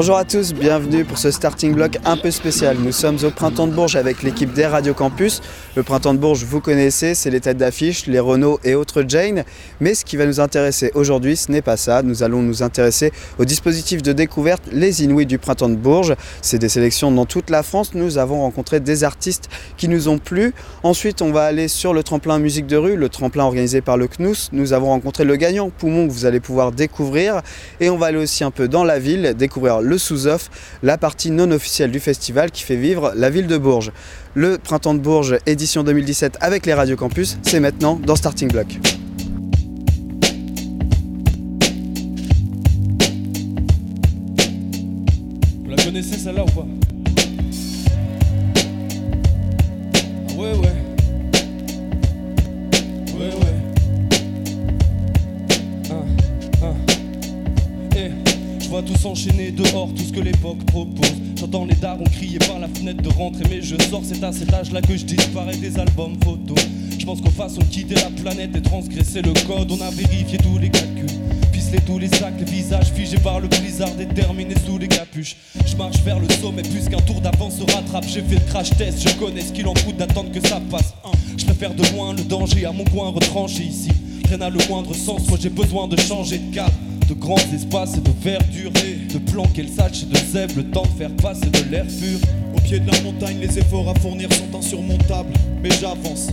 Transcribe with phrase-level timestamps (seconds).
[0.00, 2.76] Bonjour à tous, bienvenue pour ce starting block un peu spécial.
[2.78, 5.40] Nous sommes au Printemps de Bourges avec l'équipe des Radio Campus.
[5.74, 9.42] Le Printemps de Bourges, vous connaissez, c'est les têtes d'affiche, les Renault et autres Jane.
[9.80, 12.02] Mais ce qui va nous intéresser aujourd'hui, ce n'est pas ça.
[12.04, 16.14] Nous allons nous intéresser au dispositif de découverte Les Inouïs du Printemps de Bourges.
[16.42, 17.92] C'est des sélections dans toute la France.
[17.94, 20.54] Nous avons rencontré des artistes qui nous ont plu.
[20.84, 24.06] Ensuite, on va aller sur le tremplin musique de rue, le tremplin organisé par le
[24.06, 24.50] CNUS.
[24.52, 27.42] Nous avons rencontré le gagnant Poumon que vous allez pouvoir découvrir.
[27.80, 30.50] Et on va aller aussi un peu dans la ville, découvrir le sous-off,
[30.82, 33.90] la partie non officielle du festival qui fait vivre la ville de Bourges.
[34.34, 38.78] Le Printemps de Bourges édition 2017 avec les Radio Campus, c'est maintenant dans Starting Block.
[45.64, 46.66] Vous la connaissez celle-là ou pas?
[58.98, 61.14] S'enchaîner dehors, tout ce que l'époque propose.
[61.36, 64.52] J'entends les darons crier par la fenêtre de rentrer, mais je sors, c'est à cet
[64.52, 66.58] âge-là que je disparais des albums photos.
[66.98, 69.70] Je pense qu'on façon de quitter la planète et transgresser le code.
[69.70, 71.06] On a vérifié tous les calculs,
[71.86, 75.36] tous les sacs, les visages figés par le blizzard, déterminés sous les capuches.
[75.66, 78.06] Je marche vers le sommet, puisqu'un tour d'avance se rattrape.
[78.08, 80.94] J'ai fait le crash test, je connais ce qu'il en coûte d'attendre que ça passe.
[81.36, 83.90] Je préfère de loin le danger à mon coin retranché ici.
[84.26, 86.72] Rien n'a le moindre sens, moi j'ai besoin de changer de cap
[87.08, 90.64] de grands espaces et de verdure, et de planquer le sage et de zèbre, le
[90.64, 92.18] temps de faire passer de l'air pur.
[92.54, 96.28] Au pied de la montagne, les efforts à fournir sont insurmontables, mais j'avance.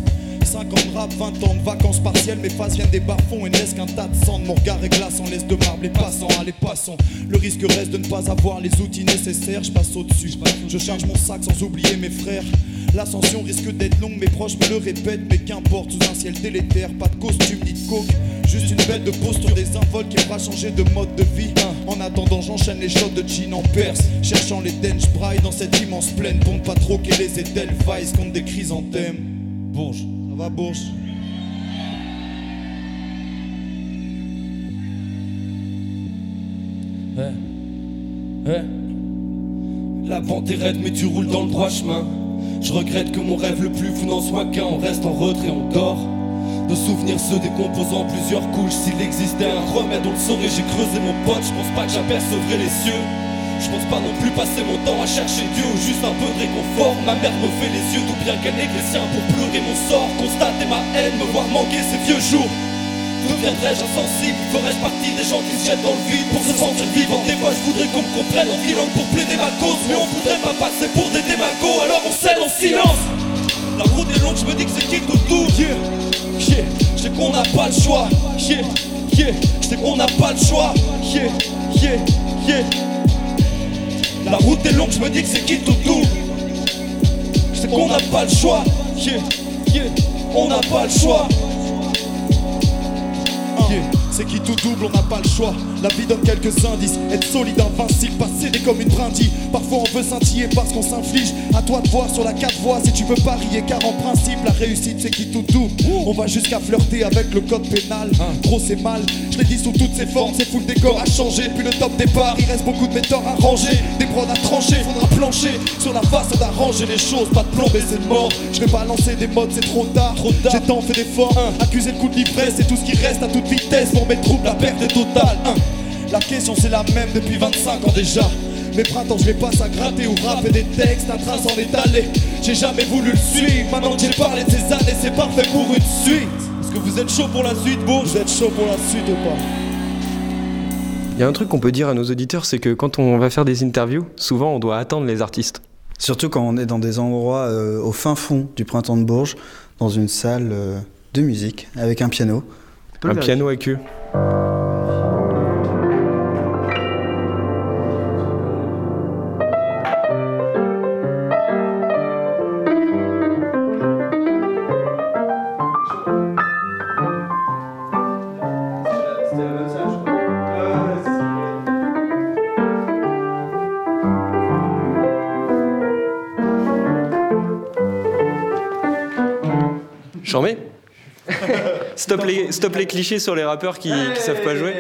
[0.56, 3.50] 5 ans de rap, 20 ans de vacances partielles, mes faces viennent des bas-fonds et
[3.50, 6.30] ne laissent qu'un tas de de mon regard est glaçant, laisse de marbre les passants,
[6.40, 6.96] allez passons.
[7.28, 10.32] Le risque reste de ne pas avoir les outils nécessaires, je passe au-dessus.
[10.70, 12.46] Je charge mon sac sans oublier mes frères.
[12.94, 16.90] L'ascension risque d'être longue, mes proches me le répètent, mais qu'importe, sous un ciel délétère,
[16.98, 18.08] pas de costume ni de coke.
[18.48, 21.54] Juste une bête de posture désinvolte qui fera changer de mode de vie.
[21.86, 25.78] En attendant, j'enchaîne les shots de jean en perse, cherchant les dench braille dans cette
[25.82, 29.18] immense plaine pour ne pas troquer les Edelweiss contre des chrysanthèmes.
[29.74, 30.15] Bourges.
[30.36, 30.50] Va.
[40.08, 42.04] La pente est raide, mais tu roules dans le droit chemin.
[42.62, 44.66] Je regrette que mon rêve le plus fou n'en soit qu'un.
[44.66, 45.98] On reste en retrait, on dort.
[46.68, 48.74] Nos souvenirs se décomposent en plusieurs couches.
[48.74, 50.50] S'il existait un remède, on le saurait.
[50.50, 53.04] J'ai creusé mon pote, je pense pas que j'apercevrais les cieux.
[53.60, 56.40] Je pense pas non plus passer mon temps à chercher Dieu juste un peu de
[56.40, 56.96] réconfort.
[57.06, 60.10] Ma mère me fait les yeux, d'où bien qu'elle les siens pour pleurer mon sort.
[60.20, 62.52] Constater ma haine, me voir manquer ces vieux jours.
[63.26, 64.38] Deviendrais-je insensible?
[64.54, 67.22] Ferais-je partie des gens qui se jettent dans le vide pour se sentir vivant?
[67.26, 70.06] Des fois je voudrais qu'on me comprenne en filant pour plaider ma cause Mais on
[70.06, 71.82] voudrait pas passer pour des démagos.
[71.84, 73.02] Alors on cède en silence.
[73.80, 75.76] La route est longue, je me dis que c'est qui tout tout Yeah,
[76.38, 78.08] yeah, qu'on n'a pas le choix.
[78.38, 78.62] Yeah,
[79.18, 79.34] yeah,
[79.82, 80.74] qu'on n'a pas le choix.
[81.02, 81.32] Yeah,
[81.82, 81.98] yeah,
[82.48, 82.95] yeah
[84.26, 86.02] La route est longue, je me dis que c'est qui tout tout
[87.66, 88.64] sais qu'on n'a pas le choix
[88.98, 89.20] Yeah,
[89.74, 89.84] yeah,
[90.36, 91.28] on n'a pas le choix
[94.12, 95.54] C'est qui tout double, on n'a pas le choix.
[95.84, 96.98] La vie donne quelques indices.
[97.12, 99.30] Être solide, invincible, pas céder comme une brindille.
[99.52, 101.34] Parfois on veut scintiller parce qu'on s'inflige.
[101.56, 103.64] À toi de voir sur la quatre voies si tu veux parier.
[103.66, 105.72] Car en principe, la réussite c'est qui tout double.
[106.06, 108.12] On va jusqu'à flirter avec le code pénal.
[108.44, 109.02] Gros, c'est mal.
[109.32, 110.34] Je l'ai dit sous toutes ses formes.
[110.38, 111.44] C'est fou le décor a changé.
[111.48, 113.80] Depuis le top départ, il reste beaucoup de méthodes à ranger.
[114.00, 115.60] Des prods à trancher, faudra plancher.
[115.80, 117.30] Sur la façade d'arranger les choses.
[117.34, 118.30] Pas de plomber, c'est mort.
[118.52, 120.14] Je vais pas lancer des modes, c'est trop tard.
[120.16, 120.52] Trop tard.
[120.52, 121.38] J'ai tant fait d'efforts.
[121.62, 123.92] Accuser le coup de l'ivresse, c'est tout ce qui reste à toute vitesse.
[123.92, 125.38] Pour mes troubles, la perte est totale.
[125.46, 125.56] Hein.
[126.12, 128.30] La question c'est la même depuis 25 ans déjà.
[128.76, 132.10] Mes printemps, je les passe à gratter ou rapper des textes, à trace en étalé.
[132.42, 133.72] J'ai jamais voulu le suivre.
[133.72, 136.28] Maintenant que j'ai parlé de ces années, c'est parfait pour une suite.
[136.60, 139.08] Est-ce que vous êtes chaud pour la suite, Bourges Vous êtes chaud pour la suite
[139.08, 139.38] ou pas?
[141.14, 143.18] Il y a un truc qu'on peut dire à nos auditeurs, c'est que quand on
[143.18, 145.62] va faire des interviews, souvent on doit attendre les artistes.
[145.98, 149.38] Surtout quand on est dans des endroits euh, au fin fond du Printemps de Bourges,
[149.80, 150.80] dans une salle euh,
[151.14, 152.44] de musique avec un piano.
[153.04, 153.78] Un piano à queue.
[181.96, 184.74] Stop, les, stop les clichés sur les rappeurs qui, qui savent pas jouer.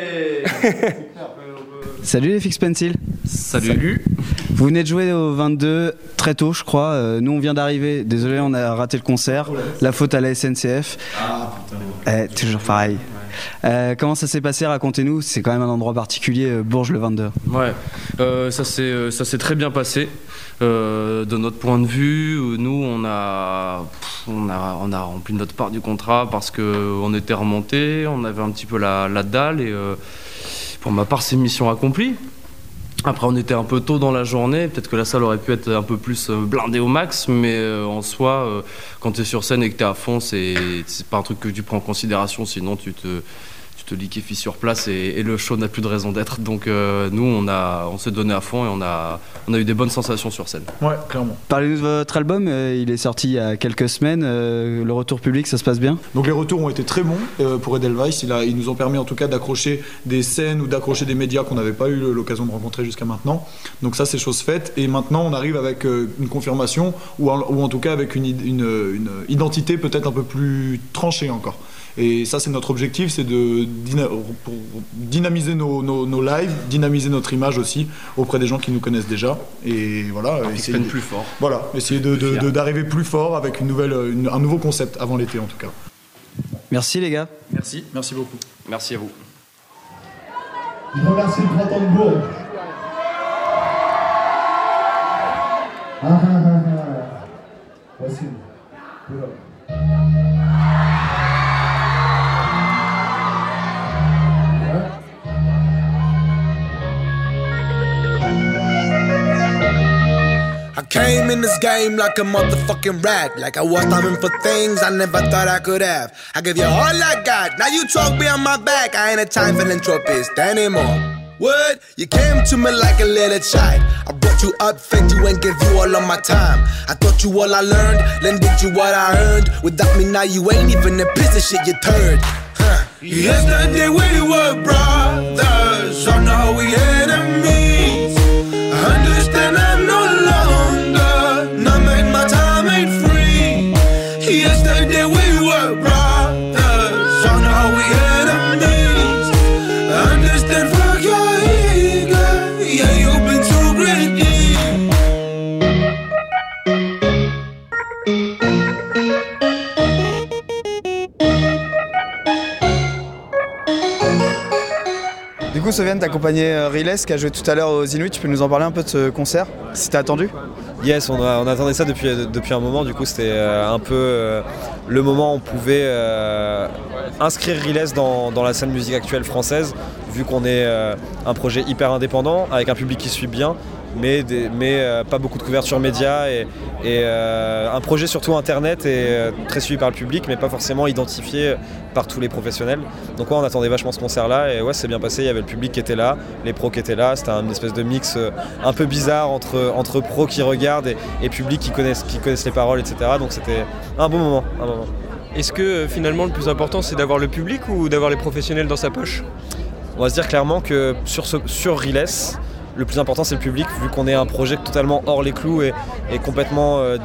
[2.04, 2.94] Salut les Fix Pencil
[3.26, 4.04] Salut.
[4.52, 6.92] Vous venez de jouer au 22 très tôt, je crois.
[6.92, 8.04] Euh, nous, on vient d'arriver.
[8.04, 9.50] Désolé, on a raté le concert.
[9.82, 10.98] La faute à la SNCF.
[12.08, 12.98] Eh, toujours pareil.
[13.64, 14.66] Euh, comment ça s'est passé?
[14.66, 15.22] Racontez-nous.
[15.22, 17.32] C'est quand même un endroit particulier, Bourges le 22.
[17.48, 17.74] Ouais,
[18.52, 20.08] ça s'est très bien passé.
[20.62, 23.86] de notre point de vue, nous, on a,
[24.28, 28.66] on a, rempli notre part du contrat parce qu'on était remonté, on avait un petit
[28.66, 29.74] peu la, dalle et
[30.82, 32.16] pour ma part, c'est mission accomplie.
[33.08, 34.68] Après, on était un peu tôt dans la journée.
[34.68, 37.56] Peut-être que la salle aurait pu être un peu plus euh, blindée au max, mais
[37.56, 38.62] euh, en soi, euh,
[39.00, 40.56] quand tu es sur scène et que tu es à fond, c'est
[41.10, 42.46] pas un truc que tu prends en considération.
[42.46, 43.22] Sinon, tu te,
[43.86, 46.40] te liquéfie sur place et, le show n'a plus de raison d'être.
[46.40, 49.58] Donc euh, nous, on, a, on s'est donné à fond et on a, on a
[49.58, 50.64] eu des bonnes sensations sur scène.
[50.82, 51.38] Ouais, clairement.
[51.50, 54.24] Parlez-nous de votre album, euh, il est sorti il y a quelques semaines.
[54.24, 55.98] Euh, le retour public, ça se passe bien?
[56.14, 57.18] Donc les retours ont été très bons
[57.62, 58.24] pour Edelweiss.
[58.24, 61.44] Il ils nous ont permis en tout cas d'accrocher des scènes ou d'accrocher des médias
[61.44, 63.48] qu'on n'avait pas eu l'occasion de rencontrer jusqu'à maintenant.
[63.82, 64.74] Donc ça, c'est chose faite.
[64.78, 68.26] Et maintenant, on arrive avec une confirmation ou en, ou en tout cas avec une,
[68.26, 71.58] une, une identité peut-être un peu plus tranchée encore.
[71.98, 73.66] Et ça, c'est notre objectif, c'est de
[74.94, 77.88] dynamiser nos, nos, lives, dynamiser notre image aussi
[78.18, 79.38] auprès des gens qui nous connaissent déjà.
[79.66, 81.26] Et voilà, essayer plus fort.
[81.40, 83.94] Voilà, essayer d'arriver plus fort avec une nouvelle,
[84.32, 85.72] un nouveau concept avant l'été en tout cas.
[86.72, 87.28] Merci les gars.
[87.54, 88.38] Merci, merci beaucoup.
[88.68, 89.10] Merci à vous.
[90.96, 92.14] Je remercie le printemps de Bourg.
[96.02, 96.45] Ah, ah, ah, ah.
[111.60, 113.38] Game like a motherfucking rat.
[113.38, 116.14] Like I was starving for things I never thought I could have.
[116.34, 117.58] I give you all I got.
[117.58, 118.96] Now you talk behind my back.
[118.96, 121.16] I ain't a time philanthropist anymore.
[121.38, 121.82] What?
[121.98, 123.82] You came to me like a little child.
[124.08, 126.66] I brought you up, fed you, and gave you all of my time.
[126.88, 129.50] I taught you all I learned, then did you what I earned.
[129.62, 132.22] Without me now, you ain't even a piece of shit you turned.
[132.56, 132.86] Huh.
[133.02, 137.75] Yesterday we were brothers, so now we enemies.
[165.76, 168.10] Sofiane, t'as accompagné euh, Riles qui a joué tout à l'heure aux Inuits.
[168.10, 170.30] Tu peux nous en parler un peu de ce concert C'était attendu?
[170.86, 172.86] Yes, on, attendait ça depuis, un moment.
[172.86, 174.42] Du coup, c'était euh, un peu euh,
[174.88, 175.86] le moment où on pouvait
[177.20, 179.74] inscrire Riles dans, la scène musique actuelle française,
[180.14, 183.58] vu qu'on est un projet hyper indépendant, avec un public qui suit bien,
[183.96, 186.48] mais, mais pas beaucoup de couverture média et,
[187.06, 191.56] un projet surtout internet et très suivi par le public, mais pas forcément identifié
[191.96, 192.82] par tous les professionnels.
[193.18, 195.24] Donc ouais, on attendait vachement ce concert-là et ouais, c'est bien passé.
[195.24, 197.16] Il y avait le public qui était là, les pros qui étaient là.
[197.16, 198.30] C'était une espèce de mix euh,
[198.64, 202.46] un peu bizarre entre, entre pros qui regardent et, et public qui connaissent, qui connaissent
[202.46, 202.96] les paroles, etc.
[203.18, 203.66] Donc c'était
[203.98, 204.44] un bon moment.
[204.62, 204.86] Un moment.
[205.36, 208.68] Est-ce que euh, finalement le plus important c'est d'avoir le public ou d'avoir les professionnels
[208.68, 209.24] dans sa poche?
[209.98, 212.06] On va se dire clairement que sur, ce, sur Riles,
[212.76, 215.62] le plus important c'est le public, vu qu'on est un projet totalement hors les clous
[215.62, 215.74] et,
[216.24, 216.80] complètement.
[216.80, 216.98] Euh,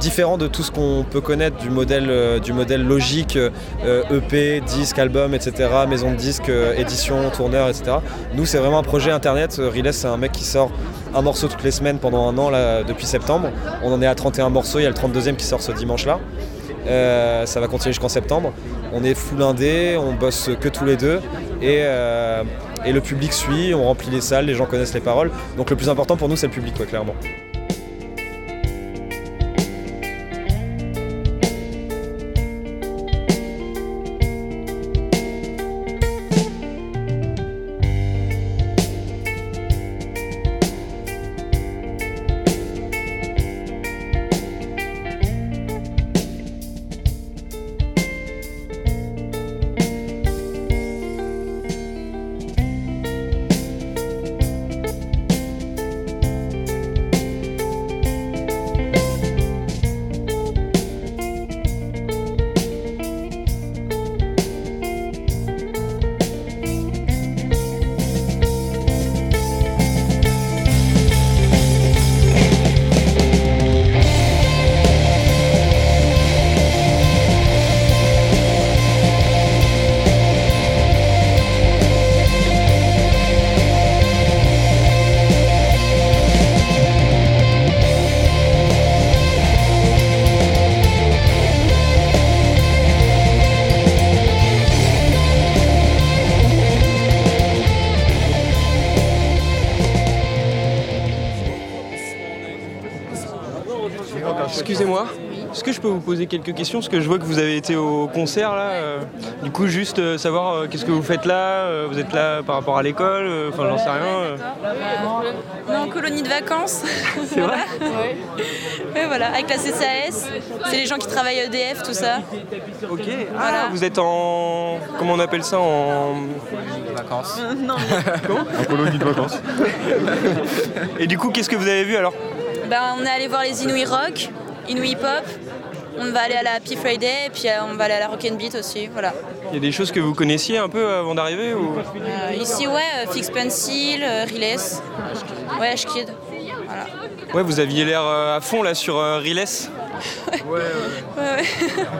[0.00, 3.48] différent de tout ce qu'on peut connaître du modèle, euh, du modèle logique EP,
[3.84, 7.98] euh, e disque, album, etc., maison de disque, édition, tourneur, etc.
[8.34, 9.58] Nous, c'est vraiment un projet internet.
[9.62, 10.72] Riles, c'est un mec qui sort
[11.14, 13.50] un morceau toutes les semaines pendant un an là, depuis septembre.
[13.84, 16.18] On en est à 31 morceaux, il y a le 32e qui sort ce dimanche-là.
[17.46, 18.52] ça va continuer jusqu'en septembre.
[18.92, 21.20] On est full indé, on bosse que tous les deux
[21.62, 21.84] et,
[22.86, 25.30] et, le public suit, on remplit les salles, les gens connaissent les paroles.
[25.56, 27.14] Donc le plus important pour nous c'est le public, quoi, clairement.
[104.84, 105.06] Excusez-moi.
[105.52, 106.80] Est-ce que je peux vous poser quelques questions?
[106.80, 108.70] Parce que je vois que vous avez été au concert là.
[108.70, 108.98] euh,
[109.42, 112.56] du coup, juste euh, savoir euh, qu'est-ce que vous faites là Vous êtes là par
[112.56, 114.36] rapport à l'école Enfin, j'en sais rien.
[115.68, 116.82] On est en colonie de vacances.
[117.26, 117.58] C'est vrai?
[117.80, 120.28] Ouais, voilà, avec la CCAS.
[120.70, 122.18] C'est les gens qui travaillent à EDF, tout ça.
[122.90, 123.00] Ok.
[123.08, 123.58] Ah, Voilà.
[123.70, 124.78] vous êtes en.
[124.98, 126.14] Comment on appelle ça En.
[126.96, 127.40] Vacances.
[127.58, 127.74] non.
[128.60, 129.38] En colonie de vacances.
[130.98, 132.12] Et du coup, qu'est-ce que vous avez vu alors?
[132.68, 134.30] Ben, on est allé voir les Inuit Rock,
[134.68, 135.24] Inuit Hip Hop.
[135.96, 138.08] On va aller à la Happy Friday et puis euh, on va aller à la
[138.08, 138.88] Rock and Beat aussi.
[138.88, 139.14] Voilà.
[139.50, 141.76] Il y a des choses que vous connaissiez un peu avant d'arriver ou...
[141.78, 144.58] Euh, ici, ouais, euh, Fix Pencil, euh, Riles.
[145.60, 146.12] Ouais, Ashkid.
[146.66, 146.86] Voilà.
[147.32, 149.44] Ouais, vous aviez l'air euh, à fond là sur euh, Riles.
[150.48, 150.60] Ouais,
[151.16, 151.42] ouais.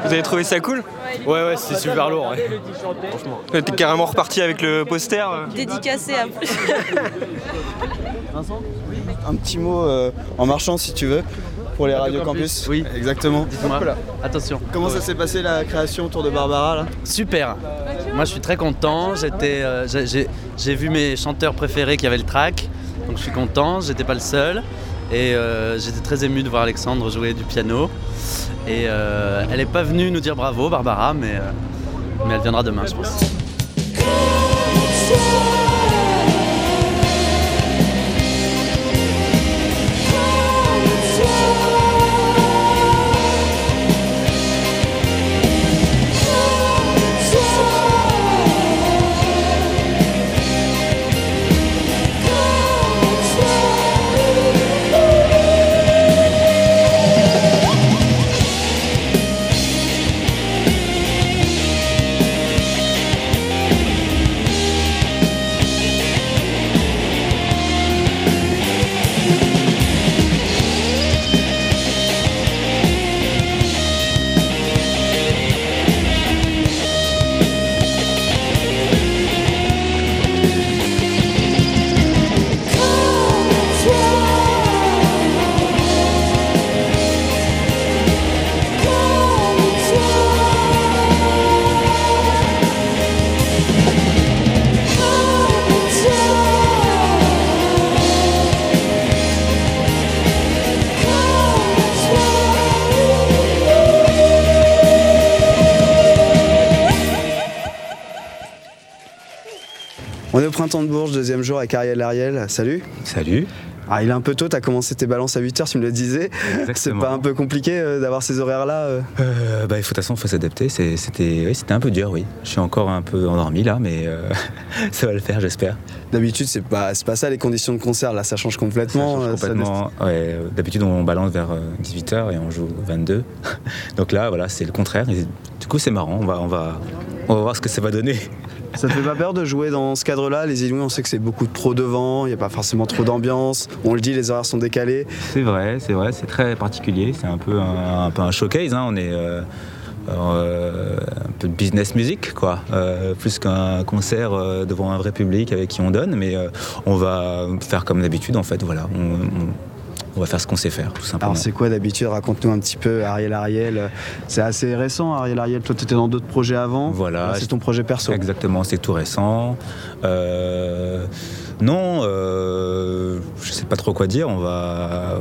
[0.05, 0.83] Vous avez trouvé ça cool?
[1.25, 2.31] Ouais, ouais, c'était super lourd.
[2.31, 2.61] ouais.
[3.11, 3.41] Franchement.
[3.53, 5.25] T'es carrément reparti avec le poster.
[5.25, 5.47] euh.
[5.55, 6.51] Dédicacé à plus.
[9.27, 11.23] Un petit mot euh, en marchant si tu veux
[11.77, 12.67] pour les Radio Campus.
[12.69, 12.85] Oui.
[12.97, 13.47] Exactement.
[13.49, 13.81] Dites-moi.
[14.23, 14.61] Attention.
[14.73, 16.87] Comment ça s'est passé la création autour de Barbara là?
[17.05, 17.57] Super.
[18.15, 19.15] Moi, je suis très content.
[19.17, 22.69] J'étais, euh, j'ai- j'ai, j'ai vu mes chanteurs préférés qui avaient le track,
[23.09, 23.81] donc je suis content.
[23.81, 24.63] J'étais pas le seul.
[25.13, 27.91] Et euh, j'étais très ému de voir Alexandre jouer du piano.
[28.67, 31.41] Et euh, elle n'est pas venue nous dire bravo, Barbara, mais, euh,
[32.27, 33.21] mais elle viendra demain, je pense.
[110.37, 112.47] On est au printemps de Bourges, deuxième jour avec Ariel Ariel.
[112.49, 112.83] Salut.
[113.05, 113.47] Salut.
[113.89, 115.93] Ah, il est un peu tôt, t'as commencé tes balances à 8h, tu me le
[115.93, 116.29] disais.
[116.75, 119.95] C'est pas un peu compliqué euh, d'avoir ces horaires-là euh Euh, bah, il faut, de
[119.95, 120.69] toute façon, il faut s'adapter.
[120.69, 122.25] C'était oui, un peu dur, oui.
[122.43, 124.09] Je suis encore un peu endormi là, mais
[124.91, 125.77] ça va le faire, j'espère.
[126.11, 129.21] D'habitude, c'est pas, c'est pas ça les conditions de concert, là ça change complètement.
[129.21, 129.93] Complètement.
[130.01, 131.51] Ouais, D'habitude, on balance vers
[131.81, 133.23] 18h et on joue 22.
[133.97, 135.09] Donc là, voilà, c'est le contraire.
[135.11, 135.27] Et
[135.61, 136.19] du coup, c'est marrant.
[136.21, 136.81] On va, on, va,
[137.29, 138.19] on va voir ce que ça va donner.
[138.77, 140.47] Ça te fait pas peur de jouer dans ce cadre-là?
[140.47, 142.87] Les Inuits, on sait que c'est beaucoup de pros devant, il n'y a pas forcément
[142.87, 143.69] trop d'ambiance.
[143.85, 145.07] On le dit, les horaires sont décalés.
[145.33, 147.13] C'est vrai, c'est vrai, c'est très particulier.
[147.19, 148.75] C'est un peu un, showcase.
[148.75, 148.85] hein.
[148.89, 149.43] On est euh,
[150.09, 152.61] euh, un peu de business music, quoi.
[152.73, 154.33] Euh, plus qu'un concert
[154.67, 156.17] devant un vrai public avec qui on donne.
[156.17, 156.35] Mais
[156.87, 158.63] on va faire comme d'habitude, en fait.
[158.63, 158.89] Voilà,
[160.17, 161.33] on va faire ce qu'on sait faire, tout simplement.
[161.33, 162.07] Alors c'est quoi d'habitude?
[162.07, 163.91] Raconte-nous un petit peu, Ariel Ariel.
[164.29, 165.61] C'est assez récent, Ariel Ariel.
[165.63, 166.91] Toi, tu étais dans d'autres projets avant?
[166.91, 167.29] Voilà.
[167.29, 168.13] Là, c'est ton projet perso?
[168.13, 169.57] Exactement, c'est tout récent.
[170.05, 171.07] Euh,
[171.61, 174.29] non, euh, je sais pas trop quoi dire.
[174.29, 175.19] On va,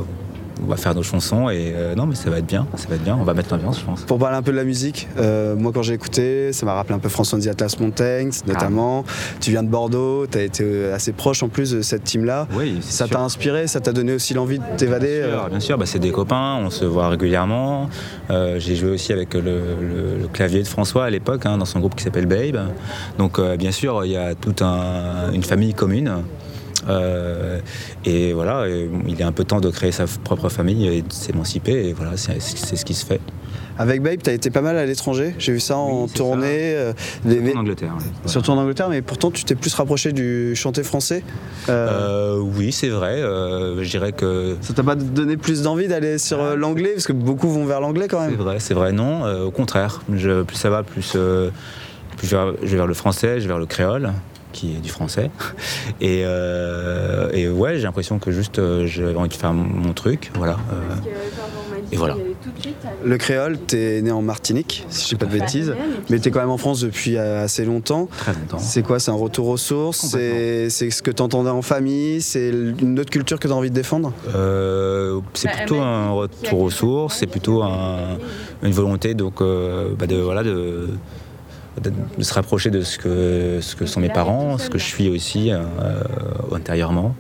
[0.62, 2.68] on va faire nos chansons et euh, non, mais ça va être bien.
[2.76, 3.18] Ça va être bien.
[3.20, 4.02] On va mettre l'ambiance, je pense.
[4.02, 6.96] Pour parler un peu de la musique, euh, moi quand j'ai écouté, ça m'a rappelé
[6.96, 9.04] un peu François Atlas Montaigne notamment.
[9.40, 12.48] Tu viens de Bordeaux, tu as été euh, assez proche en plus de cette team-là.
[12.56, 15.60] Oui, c'est Ça t'a inspiré, ça t'a donné aussi l'envie de t'évader Bien sûr, bien
[15.60, 17.90] sûr, bah, c'est des copains, on se voit régulièrement.
[18.30, 21.80] J'ai joué aussi avec le, le- le clavier de François à l'époque, hein, dans son
[21.80, 22.60] groupe qui s'appelle Babe.
[23.18, 26.12] Donc bien sûr, il y a toute un- une famille commune.
[26.90, 27.60] Euh,
[28.06, 31.12] et voilà, et il est un peu temps de créer sa propre famille et de
[31.14, 31.88] s'émanciper.
[31.90, 33.22] Et voilà, c'est c'est ce qui se fait.
[33.76, 35.34] Avec Babe, tu as été pas mal à l'étranger.
[35.40, 36.76] J'ai vu ça en c'est tournée.
[36.76, 36.94] euh,
[37.26, 37.94] les- En Angleterre.
[37.98, 38.04] ouais.
[38.04, 38.28] Voilà.
[38.28, 41.24] Surtout en Angleterre, mais pourtant tu t'es plus rapproché du chanté français.
[41.70, 43.20] Euh, Euh, oui, c'est vrai.
[43.22, 47.08] euh, je dirais que Ça t'a pas donné plus d'envie d'aller sur euh, l'anglais Parce
[47.08, 48.40] que beaucoup vont vers l'anglais quand c'est même.
[48.40, 48.92] vrai, c'est vrai.
[48.92, 50.02] Non, au contraire.
[50.14, 51.18] Je- plus ça va, plus,
[52.18, 54.12] plus je, vais, je vais vers le français, je vais vers le créole,
[54.54, 55.30] qui est du français.
[56.00, 60.32] Et, euh, et ouais, j'ai l'impression que juste euh, j'ai envie de faire mon, truc.
[60.36, 60.54] Voilà.
[60.72, 60.96] euh,
[61.92, 62.16] et voilà.
[63.04, 65.76] Le créole, t'es né en Martinique, si je dis pas de bêtises,
[66.10, 68.08] mais t'es quand même en France depuis euh, assez longtemps.
[68.18, 68.58] Très longtemps.
[68.60, 70.06] C'est quoi C'est un retour aux sources?
[70.08, 72.22] C'est c'est ce que t'entendais en famille?
[72.22, 74.14] C'est une autre culture que t'as envie de défendre?
[74.36, 78.18] Euh, c'est plutôt un retour aux sources, c'est plutôt un-
[78.64, 80.88] une volonté donc, euh, bah, de, voilà, de,
[81.82, 84.86] de, de se rapprocher de ce que, ce que sont mes parents, ce que je
[84.86, 85.64] suis aussi euh,
[86.52, 87.16] intérieurement.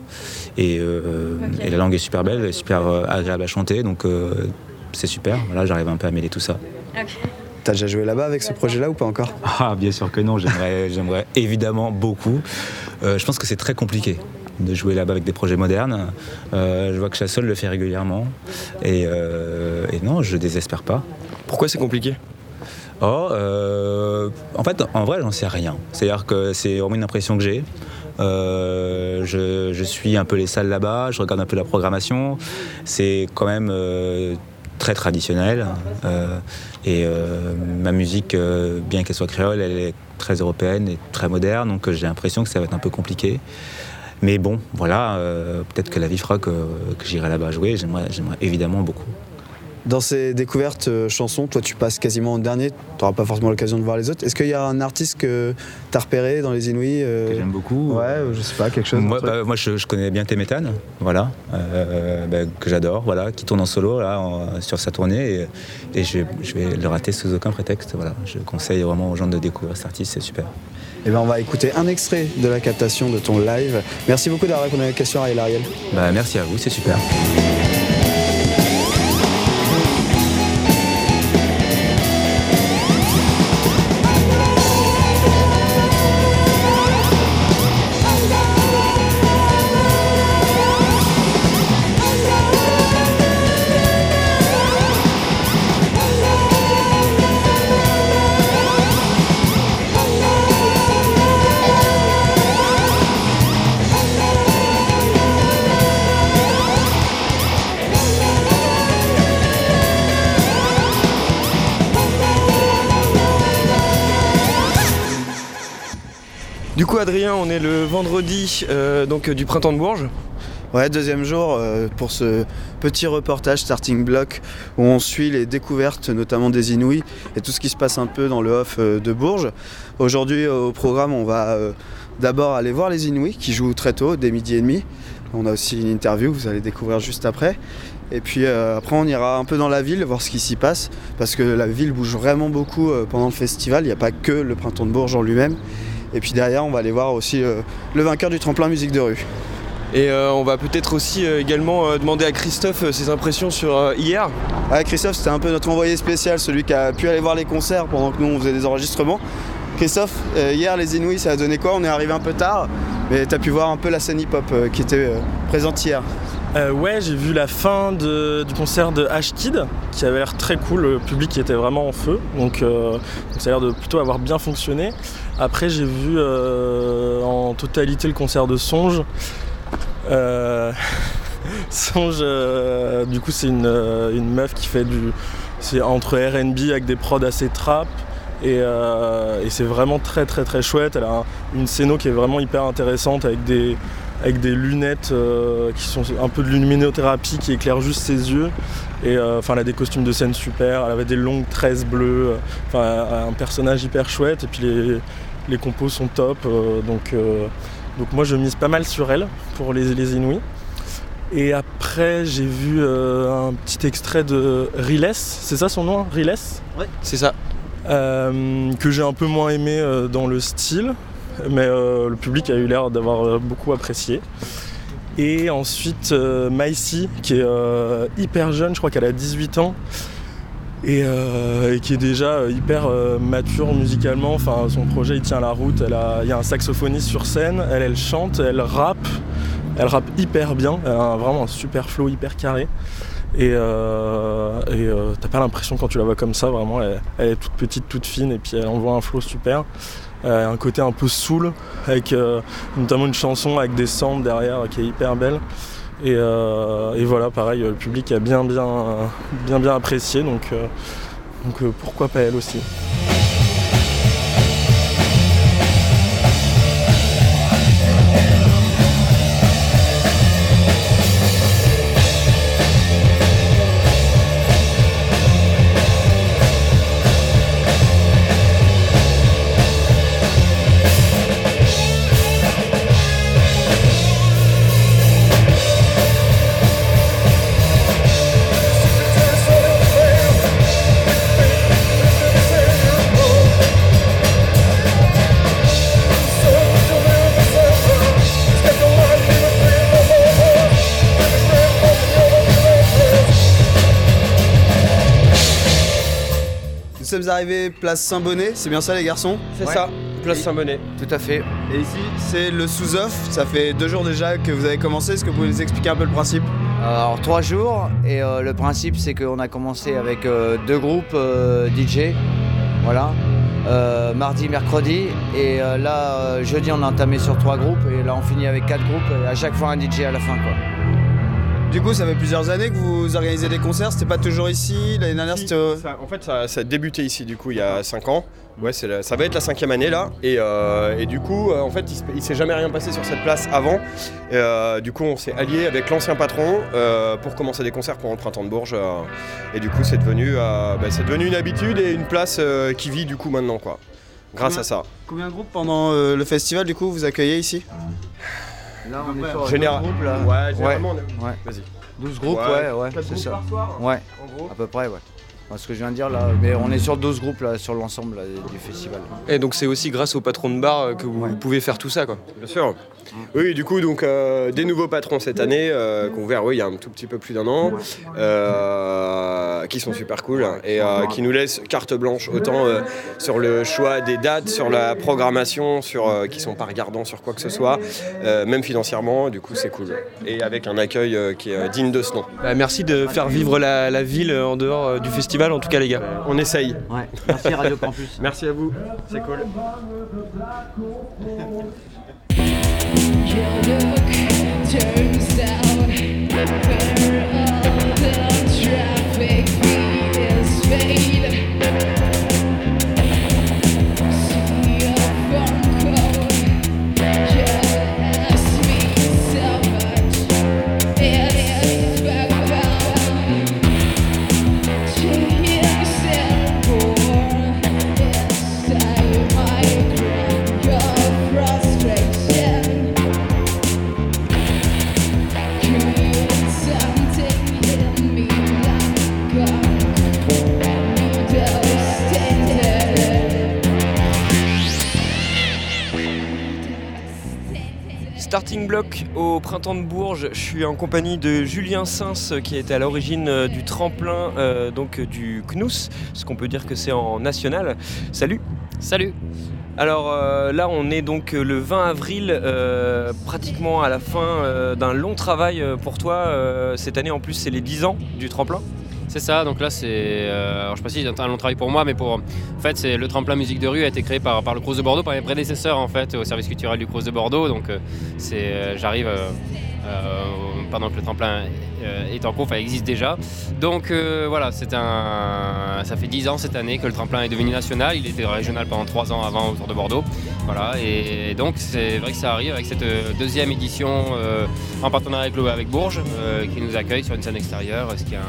[0.57, 3.81] Et, euh, et la langue est super belle, elle est super euh, agréable à chanter,
[3.83, 4.47] donc euh,
[4.91, 5.37] c'est super.
[5.47, 6.59] Voilà, j'arrive un peu à mêler tout ça.
[7.63, 9.33] T'as déjà joué là-bas avec ce projet-là ou pas encore?
[9.59, 10.37] Ah, bien sûr que non,
[10.89, 12.41] j'aimerais, évidemment beaucoup.
[13.03, 14.17] Euh, je pense que c'est très compliqué
[14.59, 16.11] de jouer là-bas avec des projets modernes.
[16.53, 18.27] Euh, je vois que Chassol le fait régulièrement.
[18.83, 21.03] Et, euh, et non, je désespère pas.
[21.47, 22.15] Pourquoi c'est compliqué?
[23.05, 25.75] Oh, euh, en fait, en vrai, j'en sais rien.
[25.91, 27.61] C'est-à-dire que c'est vraiment une impression que j'ai.
[28.21, 32.37] Euh, je, suis un peu les salles là-bas, je regarde un peu la programmation.
[32.85, 34.35] C'est quand même euh,
[34.79, 35.67] très traditionnel.
[36.85, 37.05] Et
[37.81, 38.37] ma musique,
[38.89, 41.67] bien qu'elle soit créole, elle est très européenne et très moderne.
[41.67, 43.41] Donc j'ai l'impression que ça va être un peu compliqué.
[44.21, 45.19] Mais bon, voilà,
[45.73, 46.51] peut-être que la vie fera que,
[46.97, 47.75] que j'irai là-bas jouer.
[47.75, 48.07] J'aimerais
[48.39, 49.09] évidemment beaucoup.
[49.85, 53.77] Dans ces découvertes euh, chansons, toi tu passes quasiment en dernier, t'auras pas forcément l'occasion
[53.77, 54.25] de voir les autres.
[54.25, 55.53] Est-ce qu'il y a un artiste que
[55.91, 57.93] t'as repéré dans les Inouïs euh, Que j'aime beaucoup.
[57.95, 59.01] Ouais, je sais pas, quelque chose.
[59.01, 60.71] Moi, bah, moi, je, je connais bien Téméthane,
[61.01, 65.41] voilà, euh, bah, que j'adore, voilà, qui tourne en solo là, en- sur sa tournée,
[65.93, 67.91] et, et je, je vais le rater sous aucun prétexte.
[67.95, 70.45] Voilà, je conseille vraiment aux gens de découvrir cet artiste, c'est super.
[71.05, 73.81] Eh ben, on va écouter un extrait de la captation de ton live.
[74.07, 75.61] Merci beaucoup d'avoir répondu à la question, Ariel Ariel.
[75.93, 76.97] Bah, merci à vous, c'est super.
[117.35, 120.07] On est le vendredi euh, donc, euh, du printemps de Bourges.
[120.71, 122.45] Ouais, deuxième jour euh, pour ce
[122.79, 124.41] petit reportage Starting Block
[124.77, 127.03] où on suit les découvertes notamment des Inouïs
[127.35, 129.51] et tout ce qui se passe un peu dans le off de Bourges.
[129.97, 131.57] Aujourd'hui au programme on va
[132.19, 134.83] d'abord aller voir les Inouïs qui jouent très tôt, dès midi et demi.
[135.33, 137.57] On a aussi une interview, vous allez découvrir juste après.
[138.11, 140.91] Et puis après on ira un peu dans la ville voir ce qui s'y passe
[141.17, 144.31] parce que la ville bouge vraiment beaucoup pendant le festival, il n'y a pas que
[144.31, 145.55] le printemps de Bourges en lui-même.
[146.13, 147.61] Et puis derrière on va aller voir aussi euh,
[147.93, 149.25] le vainqueur du tremplin musique de rue.
[149.93, 153.93] Et euh, on va peut-être aussi euh, également euh, demander à Christophe ses impressions sur
[153.95, 154.27] hier.
[154.71, 157.45] Ouais, Christophe, c'était un peu notre envoyé spécial, celui qui a pu aller voir les
[157.45, 159.19] concerts pendant que nous on faisait des enregistrements.
[159.77, 161.75] Christophe, hier les Inouïs, ça a donné quoi?
[161.75, 162.69] On est arrivé un peu tard,
[163.11, 165.11] mais t'as pu voir un peu la scène hip-hop qui était
[165.49, 166.01] présente hier.
[166.55, 170.81] Euh, ouais, j'ai vu la fin du concert de H-Kid qui avait l'air très cool,
[170.81, 173.01] le public était vraiment en feu, donc, euh, donc
[173.39, 174.91] ça a l'air de plutôt avoir bien fonctionné.
[175.39, 179.01] Après, j'ai vu euh, en totalité le concert de Songe.
[181.71, 182.23] Songe,
[183.07, 185.11] du coup, c'est une, meuf qui fait du.
[185.59, 187.87] C'est entre RB avec des prods assez trap.
[188.43, 188.61] Et,
[189.49, 190.97] c'est vraiment très très très chouette.
[190.97, 193.75] Elle a un- une scéno qui est vraiment hyper intéressante avec des,
[194.23, 198.49] avec des lunettes euh, qui sont un peu de luminothérapie qui éclairent juste ses yeux.
[199.03, 200.85] Et euh, enfin, elle a des costumes de scène super.
[200.85, 202.35] Elle avait des longues tresses bleues.
[202.67, 204.45] Enfin, un personnage hyper chouette.
[204.45, 204.97] Et puis les,
[205.49, 206.37] les compos sont top.
[206.45, 207.47] euh, donc, euh,
[207.99, 210.39] donc moi, je mise pas mal sur elle pour les, les Inouïs.
[211.35, 215.09] Et après, j'ai vu euh, un petit extrait de Riles.
[215.13, 216.35] C'est ça son nom, hein Riles?
[216.79, 217.33] Ouais, c'est ça.
[217.89, 220.93] euh, que j'ai un peu moins aimé euh, dans le style,
[221.49, 224.21] mais euh, le public a eu l'air d'avoir euh, beaucoup apprécié.
[225.17, 227.45] Et ensuite, euh, Maïsi, qui est
[228.17, 229.75] hyper jeune, je crois qu'elle a 18 ans,
[230.83, 231.03] et,
[231.81, 234.33] qui est déjà hyper mature musicalement.
[234.33, 235.81] Enfin, son projet, il tient la route.
[235.85, 239.07] Elle a- Il y a un saxophoniste sur scène, elle, elle chante, elle rappe.
[239.77, 242.67] Elle rappe hyper bien, elle a vraiment un super flow hyper carré.
[243.37, 243.51] Et,
[245.21, 247.87] t'as pas l'impression quand tu la vois comme ça, vraiment, elle, elle est toute petite,
[247.87, 249.63] toute fine, et puis elle envoie un flow super.
[250.25, 251.51] Euh, un côté un peu soul,
[251.85, 252.39] avec euh,
[252.77, 255.39] notamment une chanson avec des samples derrière qui est hyper belle.
[256.03, 258.67] Et, euh, et voilà, pareil, le public a bien bien
[259.45, 260.49] bien bien apprécié, donc,
[261.45, 262.59] donc pourquoi pas elle aussi.
[307.13, 309.37] Sommes arrivés place Saint-Bonnet, c'est bien ça les garçons?
[309.57, 309.87] C'est ça,
[310.23, 310.79] place Saint-Bonnet.
[310.97, 311.43] Tout à fait.
[311.73, 313.13] Et ici, c'est le sous-off.
[313.29, 315.13] Ça fait deux jours déjà que vous avez commencé.
[315.13, 316.43] Est-ce que vous pouvez nous expliquer un peu le principe?
[316.81, 321.13] Alors trois jours et euh, le principe c'est qu'on a commencé avec euh, deux groupes
[321.13, 322.13] euh, DJ,
[322.83, 323.11] voilà,
[323.67, 328.03] euh, mardi, mercredi et euh, là euh, jeudi on a entamé sur trois groupes et
[328.03, 330.33] là on finit avec quatre groupes et à chaque fois un DJ à la fin
[330.33, 330.51] quoi.
[331.73, 333.91] Du coup, ça fait plusieurs années que vous organisez des concerts.
[333.91, 334.97] C'était pas toujours ici.
[335.01, 335.55] L'année dernière, c'était.
[335.81, 338.25] Ça- en fait, ça, ça a débuté ici, du coup, il y a 5 ans.
[338.61, 340.11] Ouais, la- ça va être la cinquième année là.
[340.21, 343.03] Et, euh, et du coup, euh, en fait, il, il s'est jamais rien passé sur
[343.03, 343.79] cette place avant.
[344.29, 347.97] Et, euh, du coup, on s'est allié avec l'ancien patron euh, pour commencer des concerts
[347.97, 348.75] pendant le printemps de Bourges.
[349.55, 352.39] et du coup, c'est devenu, bah, c'est devenu une habitude et une place
[352.77, 353.79] qui vit du coup maintenant, quoi.
[354.35, 354.83] Grâce Combien- à ça.
[355.07, 357.65] Combien de groupes pendant le festival, du coup, vous accueillez ici?
[358.91, 360.19] Là on est sur Général- 12 groupes là.
[360.19, 361.33] Ouais, généralement, on est- ouais.
[361.45, 361.63] Vas-y.
[361.99, 363.29] 12 groupes, Ouais, ouais, ouais, c'est ça.
[363.31, 364.49] par soir, ouais, en gros.
[364.51, 364.99] à peu près, ouais.
[365.53, 367.59] Enfin, ce que je viens de dire là, mais on est sur 12 groupes là,
[367.59, 368.99] sur l'ensemble là, du festival.
[369.27, 371.89] Et donc c'est aussi grâce au patron de bar euh, que vous pouvez faire tout
[371.89, 372.17] ça quoi.
[372.39, 372.73] Bien sûr.
[373.35, 376.59] Oui, du coup, donc euh, des nouveaux patrons cette année, euh, qu'on ouvert oui, il
[376.59, 377.71] y a un tout petit peu plus d'un an,
[378.17, 382.81] euh, qui sont super cool et euh, qui nous laissent carte blanche autant euh,
[383.19, 387.21] sur le choix des dates, sur la programmation, sur euh, qui sont pas regardants sur
[387.21, 387.79] quoi que ce soit,
[388.23, 389.29] euh, même financièrement.
[389.29, 392.13] Du coup, c'est cool et avec un accueil euh, qui est euh, digne de ce
[392.13, 392.23] nom.
[392.41, 395.69] Bah, merci de faire vivre la, la ville en dehors euh, du festival en tout
[395.69, 396.01] cas les gars.
[396.27, 396.75] On essaye.
[396.89, 397.07] Ouais.
[397.27, 398.17] Merci Radio Campus.
[398.21, 398.73] Merci à vous,
[399.09, 399.39] c'est cool.
[448.53, 450.29] Starting Block au printemps de Bourges.
[450.31, 454.69] Je suis en compagnie de Julien Sins qui été à l'origine euh, du tremplin euh,
[454.69, 457.77] donc euh, du CNUS, ce qu'on peut dire que c'est en national.
[458.11, 458.39] Salut.
[458.79, 459.15] Salut.
[459.75, 464.93] Alors euh, là, on est donc le 20 avril, euh, pratiquement à la fin d'un
[464.93, 466.31] long travail pour toi.
[466.75, 468.61] Cette année, en plus, c'est les 10 ans du tremplin.
[469.13, 469.85] C'est ça, donc là c'est.
[469.91, 472.13] euh, alors je sais pas si c'est un long travail pour moi, mais pour.
[472.13, 474.81] En fait, c'est le tremplin musique de rue a été créé par, le Crous de
[474.81, 477.47] Bordeaux, par mes prédécesseurs en fait, au service culturel du Crous de Bordeaux.
[477.47, 477.77] Donc euh,
[478.17, 479.29] c'est, euh, j'arrive euh,
[480.71, 481.43] pendant que le tremplin
[482.11, 483.15] est en cours, enfin existe déjà.
[483.61, 485.83] Donc voilà, c'est un.
[485.83, 487.95] Ça fait 10 ans cette année que le tremplin est devenu national.
[487.95, 490.03] Il était régional pendant 3 ans avant autour de Bordeaux.
[490.45, 492.83] Voilà, et donc c'est vrai que ça arrive avec cette
[493.19, 494.05] deuxième édition
[494.81, 496.01] en partenariat avec, avec Bourges,
[496.51, 498.19] qui nous accueille sur une scène extérieure, ce qui est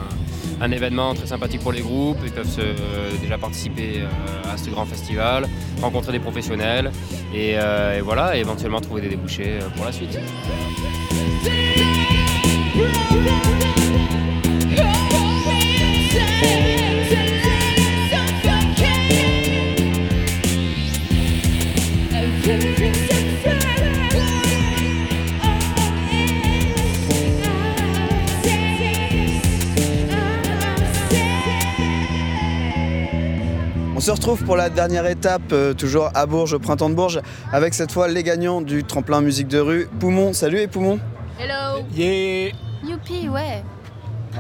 [0.61, 2.19] un événement très sympathique pour les groupes.
[2.25, 5.47] Ils peuvent euh, déjà participer euh, à ce grand festival,
[5.81, 6.91] rencontrer des professionnels
[7.35, 10.19] et, euh, voilà, et éventuellement trouver des débouchés pour la suite.
[34.25, 37.21] Retrouve pour la dernière étape, euh, toujours à Bourges, au printemps de Bourges,
[37.53, 39.87] avec cette fois les gagnants du tremplin musique de rue.
[40.01, 40.99] Poumon, salut et Poumon.
[41.39, 42.53] Hello Yeah.
[42.89, 43.63] Youpi, ouais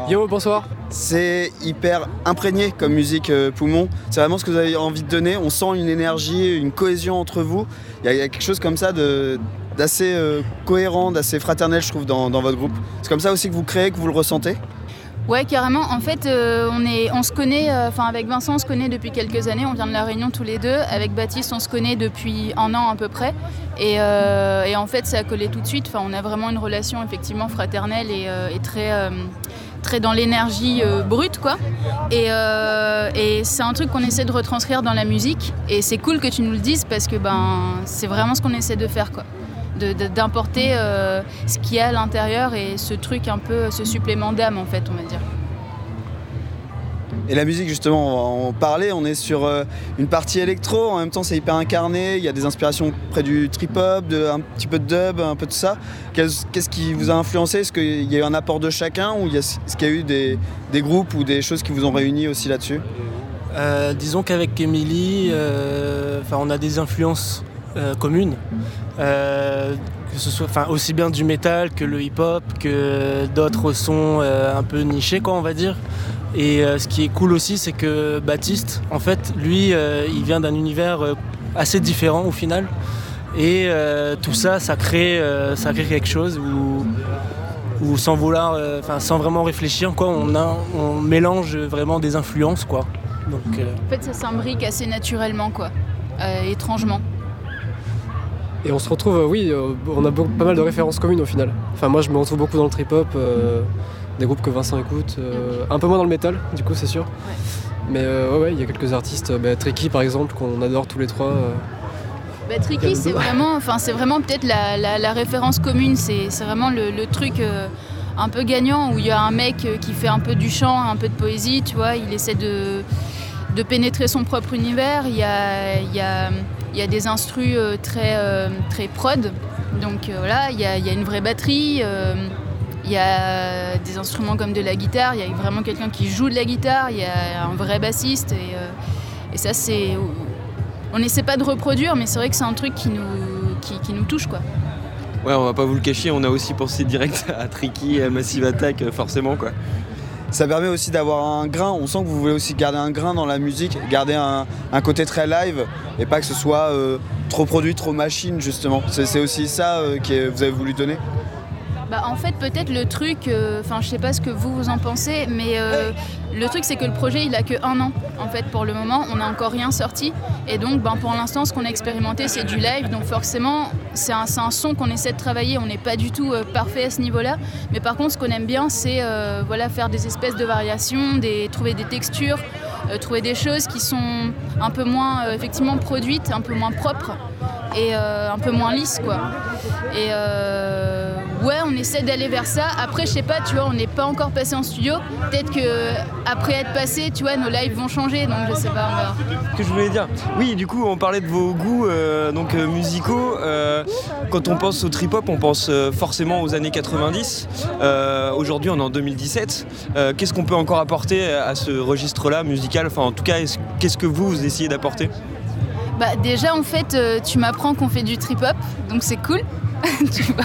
[0.08, 0.64] Yo, bonsoir.
[0.88, 3.90] C'est hyper imprégné comme musique euh, Poumon.
[4.10, 5.36] C'est vraiment ce que vous avez envie de donner.
[5.36, 7.66] On sent une énergie, une cohésion entre vous.
[8.02, 9.38] Il y, a- il y a quelque chose comme ça de
[9.76, 12.72] d'assez euh, cohérent, d'assez fraternel, je trouve, dans, dans votre groupe.
[13.02, 14.56] C'est comme ça aussi que vous créez, que vous le ressentez?
[15.26, 15.80] Ouais, carrément.
[15.80, 18.90] En fait, euh, on, est, on se connaît, euh, enfin avec Vincent, on se connaît
[18.90, 19.64] depuis quelques années.
[19.64, 20.76] On vient de La Réunion tous les deux.
[20.90, 23.32] Avec Baptiste, on se connaît depuis un an à peu près.
[23.78, 25.86] Et, euh, en fait, ça a collé tout de suite.
[25.88, 28.28] Enfin, on a vraiment une relation effectivement fraternelle et,
[28.62, 28.90] très,
[29.82, 31.56] très dans l'énergie brute, quoi.
[32.10, 32.26] Et,
[33.18, 35.54] et c'est un truc qu'on essaie de retranscrire dans la musique.
[35.70, 38.52] Et c'est cool que tu nous le dises parce que ben, c'est vraiment ce qu'on
[38.52, 39.24] essaie de faire, quoi.
[39.78, 43.70] De- de- d'importer euh, ce qu'il y a à l'intérieur et ce truc un peu,
[43.72, 45.18] ce supplément d'âme en fait, on va dire.
[47.28, 48.92] Et la musique, justement, on va en parler.
[48.92, 49.64] On est sur euh,
[49.98, 50.90] une partie électro.
[50.90, 52.18] En même temps, c'est hyper incarné.
[52.18, 55.34] Il y a des inspirations près du trip-hop, de- un petit peu de dub, un
[55.34, 55.76] peu de ça.
[56.12, 57.60] Qu'est-ce qu'est-ce qui vous a influencé?
[57.60, 59.88] Est-ce qu'il y a eu un apport de chacun ou il y a- est-ce qu'il
[59.88, 60.38] y a eu des,
[60.72, 62.80] des groupes ou des choses qui vous ont réunis aussi là-dessus?
[63.56, 67.42] Euh, disons qu'avec Emily, euh, enfin, on a des influences
[67.76, 68.34] euh, communes.
[68.98, 69.74] Euh,
[70.14, 74.62] que ce soit aussi bien du métal que le hip-hop, que d'autres sons euh, un
[74.62, 75.76] peu nichés, quoi, on va dire.
[76.36, 80.22] Et euh, ce qui est cool aussi, c'est que Baptiste, en fait, lui, euh, il
[80.22, 81.00] vient d'un univers
[81.56, 82.66] assez différent au final.
[83.36, 83.68] Et
[84.22, 85.20] tout ça, ça crée,
[85.56, 86.86] ça crée quelque chose où,
[87.84, 88.56] où sans vouloir,
[89.00, 92.86] sans vraiment réfléchir, quoi, on, mélange vraiment des influences, quoi.
[93.28, 95.70] Donc, En fait, ça s'imbrique assez naturellement, quoi.
[96.46, 97.00] Étrangement.
[98.64, 101.20] Et on se retrouve, euh, oui, euh, on a beaucoup- pas mal de références communes
[101.20, 101.50] au final.
[101.74, 103.60] Enfin, moi je me retrouve beaucoup dans le trip-hop, euh,
[104.18, 105.16] des groupes que Vincent écoute,
[105.70, 107.04] un peu moins dans le métal, du coup, c'est sûr.
[107.90, 110.98] Mais ouais, ouais, il y a quelques artistes, bah, Tricky par exemple, qu'on adore tous
[110.98, 111.32] les trois.
[112.48, 115.96] Bah, Tricky, c'est vraiment, enfin, c'est vraiment peut-être la, la- la référence commune.
[115.96, 117.66] C'est vraiment le, le truc euh,
[118.16, 120.80] un peu gagnant où il y a un mec qui fait un peu du chant,
[120.80, 121.96] un peu de poésie, tu vois.
[121.96, 122.82] Il essaie de,
[123.56, 125.04] de pénétrer son propre univers.
[125.06, 126.28] Il y a, il y a,
[126.74, 129.32] il y a des instrus euh, très, euh, très prod.
[129.80, 131.82] Donc euh, voilà, il y a, une vraie batterie.
[132.84, 136.08] il y a des instruments comme de la guitare, il y a vraiment quelqu'un qui
[136.08, 138.54] joue de la guitare, il y a un vrai bassiste et,
[139.32, 139.96] et ça c'est
[140.92, 143.92] on n'essaie pas de reproduire, mais c'est vrai que c'est un truc qui nous, qui,
[143.92, 144.38] nous touche, quoi.
[145.24, 148.10] Ouais, on va pas vous le cacher, on a aussi pensé direct à Tricky, à
[148.10, 149.50] Massive Attack, forcément quoi.
[150.34, 151.70] Ça permet aussi d'avoir un grain.
[151.70, 155.06] On sent que vous voulez aussi garder un grain dans la musique, garder un, côté
[155.06, 155.64] très live
[156.00, 158.82] et pas que ce soit euh, trop produit, trop machine justement.
[158.88, 160.96] C'est c'est aussi ça euh, que vous avez voulu donner?
[161.94, 164.78] Bah, en fait, peut-être le truc, euh, enfin, je sais pas ce que vous en
[164.78, 165.92] pensez, mais euh,
[166.34, 168.74] le truc, c'est que le projet, il a que un an, en fait, pour le
[168.74, 169.04] moment.
[169.12, 170.12] On n'a encore rien sorti.
[170.48, 172.88] Et donc, ben, pour l'instant, ce qu'on a expérimenté, c'est du live.
[172.90, 175.56] Donc, forcément, c'est un, un son qu'on essaie de travailler.
[175.58, 177.36] On n'est pas du tout euh, parfait à ce niveau-là.
[177.70, 181.18] Mais par contre, ce qu'on aime bien, c'est euh, voilà, faire des espèces de variations,
[181.18, 182.38] des, trouver des textures,
[182.90, 186.72] euh, trouver des choses qui sont un peu moins, euh, effectivement, produites, un peu moins
[186.72, 187.16] propres
[187.76, 189.18] et euh, un peu moins lisses, quoi.
[189.96, 190.08] Et
[191.44, 192.66] ouais, on essaie d'aller vers ça.
[192.78, 194.94] Après, je sais pas, tu vois, on n'est pas encore passé en studio.
[195.30, 195.94] Peut-être que
[196.24, 198.26] après être passé, tu vois, nos lives vont changer.
[198.26, 199.14] Donc je sais pas,
[199.56, 200.08] que je voulais dire.
[200.38, 201.86] Oui, du coup, on parlait de vos goûts
[202.32, 203.36] donc musicaux.
[204.30, 207.48] Quand on pense au trip-hop, on pense forcément aux années 90.
[207.80, 209.66] Euh, Aujourd'hui, on est en 2017.
[209.96, 213.58] Euh, qu'est-ce qu'on peut encore apporter à ce registre-là musical Enfin, en tout cas, est-ce-
[213.78, 215.10] qu'est-ce que vous, vous essayez d'apporter?
[215.98, 218.56] Bah déjà en fait euh, tu m'apprends qu'on fait du trip hop
[218.88, 219.42] donc c'est cool
[220.12, 220.44] tu vois.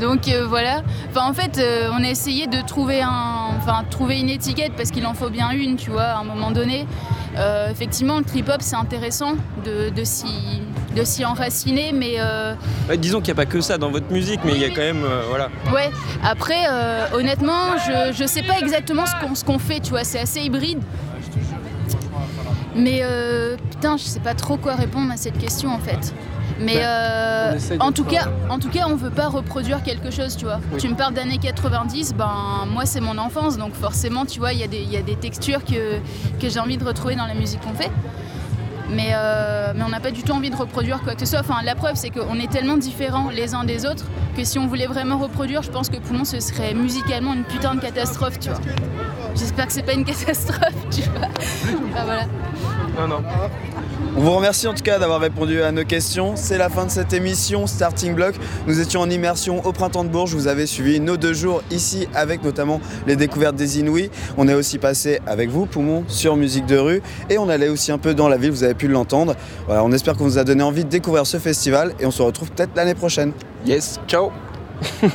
[0.00, 0.82] Donc euh, voilà.
[1.10, 4.92] Enfin en fait euh, on a essayé de trouver un enfin trouver une étiquette parce
[4.92, 6.86] qu'il en faut bien une tu vois à un moment donné.
[7.70, 9.32] Effectivement le trip hop c'est intéressant
[9.64, 10.62] de, de s'y
[10.94, 12.54] de s'y enraciner mais euh,
[12.96, 14.80] Disons qu'il n'y a pas que ça dans votre musique, mais il y a quand
[14.80, 15.48] même, euh, voilà.
[15.74, 15.90] Ouais,
[16.24, 20.04] après, euh, honnêtement, je, je sais pas exactement ce qu'on ce qu'on fait, tu vois,
[20.04, 20.78] c'est assez hybride.
[22.76, 26.14] Mais euh, putain, je sais pas trop quoi répondre à cette question en fait.
[26.60, 29.82] Mais euh, on essaye en, tout cas, euh, en tout cas, on veut pas reproduire
[29.82, 30.58] quelque chose, tu vois.
[30.72, 30.78] Oui.
[30.80, 32.30] Tu me parles d'années 90, ben
[32.72, 35.02] moi c'est mon enfance, donc forcément, tu vois, il y, a des- il y a
[35.02, 35.98] des textures que,
[36.40, 37.90] que j'ai envie de retrouver dans la musique qu'on fait.
[38.88, 41.40] Mais, euh, mais on n'a pas du tout envie de reproduire quoi que ce soit.
[41.40, 44.04] Enfin, la preuve, c'est qu'on est tellement différents les uns des autres
[44.36, 47.74] que si on voulait vraiment reproduire, je pense que Poumon, ce serait musicalement une putain
[47.74, 48.60] de catastrophe, tu vois.
[49.38, 51.28] J'espère que c'est pas une catastrophe, tu vois.
[51.92, 52.26] Voilà.
[52.98, 53.22] Non, non.
[54.16, 56.36] On vous remercie en tout cas d'avoir répondu à nos questions.
[56.36, 58.34] C'est la fin de cette émission Starting Block.
[58.66, 60.34] Nous étions en immersion au printemps de Bourges.
[60.34, 64.10] Vous avez suivi nos deux jours ici avec notamment les découvertes des Inouïs.
[64.38, 67.02] On est aussi passé avec vous, Poumon, sur musique de rue.
[67.28, 69.34] Et on allait aussi un peu dans la ville, vous avez pu l'entendre.
[69.66, 72.22] Voilà, on espère qu'on vous a donné envie de découvrir ce festival et on se
[72.22, 73.32] retrouve peut-être l'année prochaine.
[73.66, 74.30] Yes, ciao